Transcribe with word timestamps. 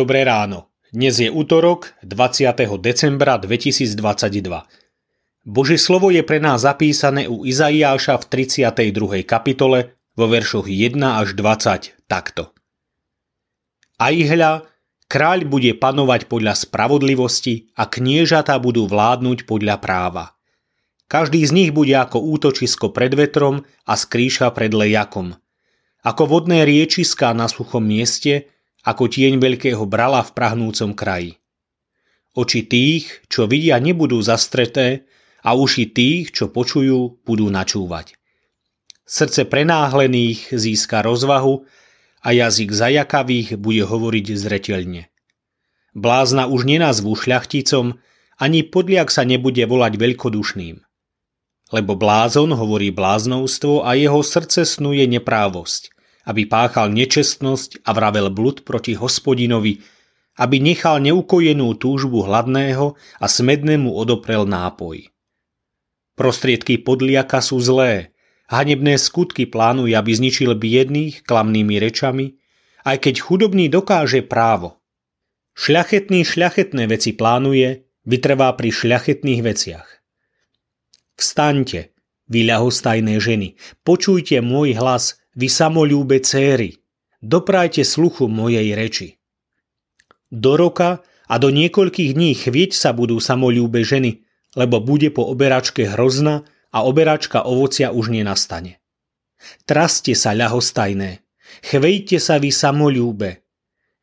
Dobré 0.00 0.24
ráno. 0.24 0.72
Dnes 0.96 1.20
je 1.20 1.28
útorok 1.28 1.92
20. 2.00 2.56
decembra 2.80 3.36
2022. 3.36 4.00
Božie 5.44 5.76
slovo 5.76 6.08
je 6.08 6.24
pre 6.24 6.40
nás 6.40 6.64
zapísané 6.64 7.28
u 7.28 7.44
Izaiáša 7.44 8.16
v 8.16 8.48
32. 8.48 9.28
kapitole 9.28 10.00
vo 10.16 10.24
veršoch 10.24 10.72
1 10.72 10.96
až 11.04 11.36
20 11.36 12.08
takto. 12.08 12.56
Aj 14.00 14.16
hľa, 14.16 14.64
kráľ 15.04 15.44
bude 15.44 15.76
panovať 15.76 16.32
podľa 16.32 16.56
spravodlivosti 16.56 17.68
a 17.76 17.84
kniežatá 17.84 18.56
budú 18.56 18.88
vládnuť 18.88 19.44
podľa 19.44 19.84
práva. 19.84 20.32
Každý 21.12 21.44
z 21.44 21.52
nich 21.52 21.70
bude 21.76 21.92
ako 21.92 22.24
útočisko 22.24 22.88
pred 22.96 23.12
vetrom 23.12 23.68
a 23.84 24.00
skrýša 24.00 24.48
pred 24.56 24.72
lejakom. 24.72 25.36
Ako 26.00 26.24
vodné 26.24 26.64
riečiska 26.64 27.36
na 27.36 27.52
suchom 27.52 27.84
mieste– 27.84 28.48
ako 28.84 29.12
tieň 29.12 29.36
veľkého 29.40 29.84
brala 29.84 30.24
v 30.24 30.30
prahnúcom 30.32 30.96
kraji. 30.96 31.36
Oči 32.32 32.64
tých, 32.64 33.26
čo 33.26 33.50
vidia, 33.50 33.76
nebudú 33.82 34.22
zastreté 34.22 35.10
a 35.42 35.58
uši 35.58 35.90
tých, 35.90 36.30
čo 36.32 36.48
počujú, 36.48 37.20
budú 37.26 37.50
načúvať. 37.50 38.14
Srdce 39.02 39.50
prenáhlených 39.50 40.54
získa 40.54 41.02
rozvahu 41.02 41.66
a 42.22 42.28
jazyk 42.30 42.70
zajakavých 42.70 43.58
bude 43.58 43.82
hovoriť 43.82 44.26
zretelne. 44.38 45.10
Blázna 45.90 46.46
už 46.46 46.70
nenazvú 46.70 47.18
šľachticom, 47.18 47.98
ani 48.38 48.62
podliak 48.62 49.10
sa 49.10 49.26
nebude 49.26 49.66
volať 49.66 49.98
veľkodušným. 49.98 50.76
Lebo 51.74 51.92
blázon 51.98 52.54
hovorí 52.54 52.94
bláznovstvo 52.94 53.82
a 53.82 53.98
jeho 53.98 54.22
srdce 54.22 54.62
snuje 54.62 55.04
neprávosť– 55.10 55.90
aby 56.30 56.46
páchal 56.46 56.94
nečestnosť 56.94 57.82
a 57.82 57.90
vravel 57.90 58.30
blud 58.30 58.62
proti 58.62 58.94
hospodinovi, 58.94 59.82
aby 60.38 60.56
nechal 60.62 61.02
neukojenú 61.02 61.74
túžbu 61.74 62.22
hladného 62.22 62.94
a 63.18 63.26
smednému 63.26 63.90
odoprel 63.90 64.46
nápoj. 64.46 65.10
Prostriedky 66.14 66.78
podliaka 66.78 67.42
sú 67.42 67.58
zlé, 67.58 68.14
hanebné 68.46 68.94
skutky 68.94 69.50
plánuje, 69.50 69.98
aby 69.98 70.10
zničil 70.14 70.54
biedných 70.54 71.26
klamnými 71.26 71.82
rečami, 71.82 72.38
aj 72.86 73.10
keď 73.10 73.14
chudobný 73.20 73.66
dokáže 73.66 74.22
právo. 74.22 74.78
Šľachetný 75.58 76.22
šľachetné 76.22 76.86
veci 76.86 77.12
plánuje, 77.12 77.90
vytrvá 78.06 78.54
pri 78.56 78.70
šľachetných 78.70 79.40
veciach. 79.44 79.88
Vstaňte, 81.20 81.92
vy 82.30 82.40
ľahostajné 82.48 83.20
ženy, 83.20 83.60
počujte 83.84 84.40
môj 84.40 84.78
hlas, 84.78 85.19
vy 85.36 85.48
samolúbe 85.48 86.18
céry, 86.22 86.80
doprajte 87.22 87.86
sluchu 87.86 88.26
mojej 88.26 88.74
reči. 88.74 89.20
Do 90.30 90.54
roka 90.54 91.02
a 91.30 91.34
do 91.38 91.50
niekoľkých 91.50 92.14
dní 92.14 92.34
chvieť 92.34 92.74
sa 92.74 92.90
budú 92.94 93.18
samolúbe 93.18 93.82
ženy, 93.86 94.26
lebo 94.58 94.82
bude 94.82 95.10
po 95.14 95.26
oberačke 95.30 95.86
hrozna 95.86 96.46
a 96.74 96.82
oberačka 96.82 97.46
ovocia 97.46 97.94
už 97.94 98.10
nenastane. 98.10 98.82
Traste 99.64 100.12
sa, 100.18 100.36
ľahostajné, 100.36 101.22
chvejte 101.64 102.18
sa 102.20 102.36
vy 102.36 102.50
samolúbe, 102.50 103.46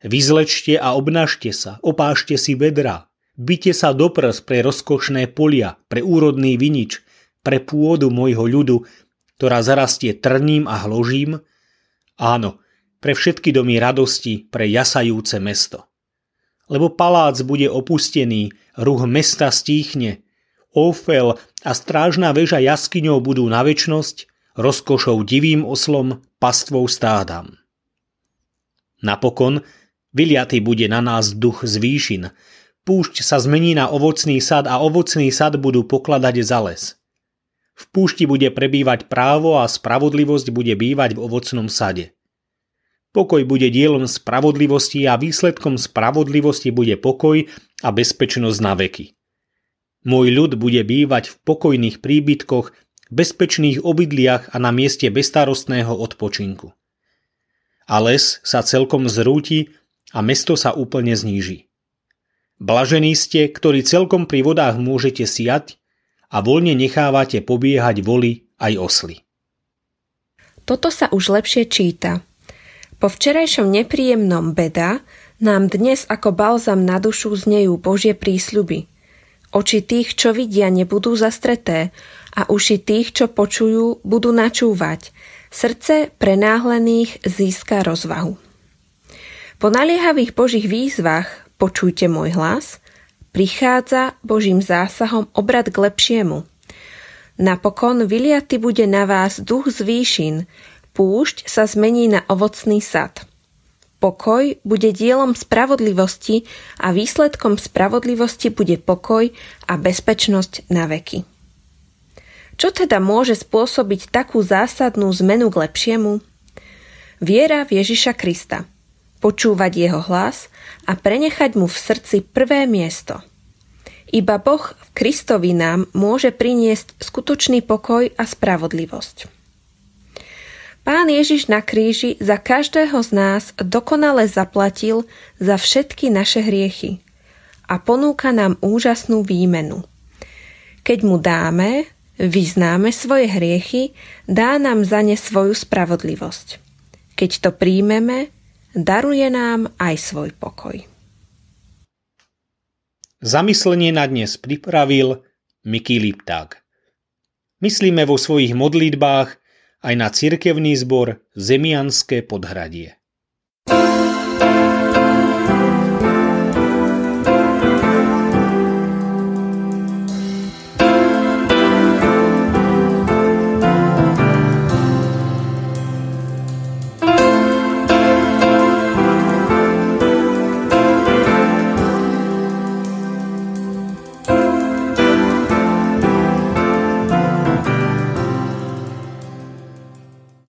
vyzlečte 0.02 0.76
a 0.76 0.96
obnažte 0.96 1.54
sa, 1.54 1.78
opášte 1.84 2.34
si 2.36 2.58
bedra, 2.58 3.08
byte 3.38 3.70
sa 3.70 3.94
do 3.94 4.10
prs 4.10 4.42
pre 4.42 4.64
rozkošné 4.66 5.30
polia, 5.32 5.78
pre 5.86 6.02
úrodný 6.02 6.58
vinič, 6.58 7.00
pre 7.46 7.62
pôdu 7.62 8.10
môjho 8.10 8.44
ľudu, 8.44 8.76
ktorá 9.38 9.62
zarastie 9.62 10.18
trním 10.18 10.66
a 10.66 10.82
hložím, 10.82 11.38
áno, 12.18 12.58
pre 12.98 13.14
všetky 13.14 13.54
domy 13.54 13.78
radosti, 13.78 14.50
pre 14.50 14.66
jasajúce 14.66 15.38
mesto. 15.38 15.86
Lebo 16.66 16.90
palác 16.90 17.38
bude 17.46 17.70
opustený, 17.70 18.50
ruch 18.74 19.06
mesta 19.06 19.54
stíchne, 19.54 20.26
Ofel 20.74 21.38
a 21.64 21.70
strážna 21.72 22.34
väža 22.36 22.60
jaskyňou 22.60 23.24
budú 23.24 23.48
na 23.48 23.64
väčnosť, 23.64 24.28
rozkošou 24.58 25.22
divým 25.24 25.64
oslom, 25.64 26.20
pastvou 26.42 26.84
stádam. 26.90 27.56
Napokon 29.00 29.62
vyliatý 30.12 30.58
bude 30.58 30.90
na 30.90 30.98
nás 30.98 31.32
duch 31.32 31.62
z 31.62 31.78
výšin, 31.78 32.24
púšť 32.82 33.22
sa 33.22 33.38
zmení 33.38 33.78
na 33.78 33.88
ovocný 33.88 34.42
sad 34.42 34.66
a 34.66 34.82
ovocný 34.82 35.30
sad 35.30 35.56
budú 35.56 35.86
pokladať 35.86 36.34
za 36.42 36.58
les. 36.58 36.97
V 37.78 37.84
púšti 37.94 38.26
bude 38.26 38.50
prebývať 38.50 39.06
právo 39.06 39.62
a 39.62 39.70
spravodlivosť 39.70 40.50
bude 40.50 40.74
bývať 40.74 41.14
v 41.14 41.22
ovocnom 41.22 41.70
sade. 41.70 42.10
Pokoj 43.14 43.46
bude 43.46 43.70
dielom 43.70 44.10
spravodlivosti 44.10 45.06
a 45.06 45.14
výsledkom 45.14 45.78
spravodlivosti 45.78 46.74
bude 46.74 46.98
pokoj 46.98 47.46
a 47.80 47.88
bezpečnosť 47.94 48.58
na 48.58 48.74
veky. 48.74 49.14
Môj 50.02 50.26
ľud 50.34 50.52
bude 50.58 50.82
bývať 50.82 51.30
v 51.30 51.34
pokojných 51.46 52.02
príbytkoch, 52.02 52.74
bezpečných 53.14 53.86
obydliach 53.86 54.50
a 54.50 54.56
na 54.58 54.74
mieste 54.74 55.06
bestarostného 55.08 55.94
odpočinku. 55.94 56.74
A 57.88 57.96
les 58.02 58.42
sa 58.42 58.60
celkom 58.60 59.06
zrúti 59.08 59.72
a 60.12 60.20
mesto 60.20 60.58
sa 60.58 60.74
úplne 60.74 61.14
zníži. 61.14 61.70
Blažení 62.58 63.14
ste, 63.14 63.46
ktorí 63.48 63.86
celkom 63.86 64.26
pri 64.26 64.42
vodách 64.42 64.76
môžete 64.82 65.24
siať 65.24 65.78
a 66.28 66.44
voľne 66.44 66.76
nechávate 66.76 67.40
pobiehať 67.40 68.04
voli 68.04 68.44
aj 68.60 68.72
osly. 68.76 69.16
Toto 70.68 70.92
sa 70.92 71.08
už 71.08 71.32
lepšie 71.32 71.64
číta. 71.64 72.20
Po 73.00 73.08
včerajšom 73.08 73.72
nepríjemnom 73.72 74.52
beda 74.52 75.00
nám 75.40 75.72
dnes 75.72 76.04
ako 76.10 76.34
balzam 76.34 76.84
na 76.84 77.00
dušu 77.00 77.32
znejú 77.32 77.80
Božie 77.80 78.12
prísľuby. 78.12 78.90
Oči 79.48 79.80
tých, 79.80 80.12
čo 80.12 80.36
vidia, 80.36 80.68
nebudú 80.68 81.16
zastreté 81.16 81.88
a 82.36 82.44
uši 82.52 82.84
tých, 82.84 83.16
čo 83.16 83.32
počujú, 83.32 84.04
budú 84.04 84.28
načúvať. 84.28 85.08
Srdce 85.48 86.12
prenáhlených 86.20 87.24
získa 87.24 87.80
rozvahu. 87.80 88.36
Po 89.56 89.68
naliehavých 89.72 90.36
Božích 90.36 90.68
výzvach 90.68 91.48
počujte 91.56 92.12
môj 92.12 92.36
hlas– 92.36 92.76
prichádza 93.32 94.16
Božím 94.24 94.64
zásahom 94.64 95.28
obrad 95.36 95.68
k 95.70 95.76
lepšiemu. 95.78 96.44
Napokon 97.38 98.06
vyliaty 98.10 98.58
bude 98.58 98.82
na 98.90 99.06
vás 99.06 99.38
duch 99.38 99.70
z 99.70 99.86
výšin, 99.86 100.36
púšť 100.90 101.46
sa 101.46 101.70
zmení 101.70 102.10
na 102.10 102.26
ovocný 102.26 102.82
sad. 102.82 103.22
Pokoj 103.98 104.58
bude 104.62 104.94
dielom 104.94 105.34
spravodlivosti 105.34 106.46
a 106.78 106.94
výsledkom 106.94 107.58
spravodlivosti 107.58 108.50
bude 108.50 108.78
pokoj 108.78 109.30
a 109.66 109.72
bezpečnosť 109.74 110.70
na 110.70 110.86
veky. 110.86 111.26
Čo 112.58 112.74
teda 112.74 112.98
môže 112.98 113.38
spôsobiť 113.38 114.10
takú 114.10 114.42
zásadnú 114.42 115.10
zmenu 115.22 115.46
k 115.50 115.66
lepšiemu? 115.66 116.18
Viera 117.22 117.62
v 117.66 117.82
Ježiša 117.82 118.18
Krista– 118.18 118.66
počúvať 119.18 119.72
jeho 119.88 120.00
hlas 120.06 120.50
a 120.86 120.94
prenechať 120.94 121.58
mu 121.58 121.66
v 121.66 121.76
srdci 121.76 122.24
prvé 122.24 122.64
miesto. 122.64 123.20
Iba 124.08 124.40
Boh 124.40 124.64
v 124.64 124.88
Kristovi 124.96 125.52
nám 125.52 125.84
môže 125.92 126.32
priniesť 126.32 126.96
skutočný 126.96 127.60
pokoj 127.60 128.08
a 128.16 128.24
spravodlivosť. 128.24 129.28
Pán 130.88 131.12
Ježiš 131.12 131.52
na 131.52 131.60
kríži 131.60 132.16
za 132.16 132.40
každého 132.40 132.96
z 133.04 133.10
nás 133.12 133.52
dokonale 133.60 134.24
zaplatil 134.24 135.04
za 135.36 135.60
všetky 135.60 136.08
naše 136.08 136.40
hriechy 136.40 137.04
a 137.68 137.76
ponúka 137.76 138.32
nám 138.32 138.56
úžasnú 138.64 139.20
výmenu. 139.20 139.84
Keď 140.88 140.98
mu 141.04 141.20
dáme, 141.20 141.84
vyznáme 142.16 142.88
svoje 142.96 143.28
hriechy, 143.28 143.92
dá 144.24 144.56
nám 144.56 144.88
za 144.88 145.04
ne 145.04 145.20
svoju 145.20 145.52
spravodlivosť. 145.52 146.56
Keď 147.12 147.30
to 147.44 147.50
príjmeme, 147.52 148.32
daruje 148.76 149.28
nám 149.32 149.72
aj 149.80 149.94
svoj 149.96 150.30
pokoj. 150.36 150.76
Zamyslenie 153.18 153.90
na 153.90 154.06
dnes 154.06 154.38
pripravil 154.38 155.22
Miky 155.66 155.98
Lipták. 155.98 156.62
Myslíme 157.58 158.06
vo 158.06 158.14
svojich 158.14 158.54
modlitbách 158.54 159.38
aj 159.82 159.94
na 159.98 160.08
cirkevný 160.10 160.78
zbor 160.78 161.18
Zemianské 161.34 162.22
podhradie. 162.22 162.97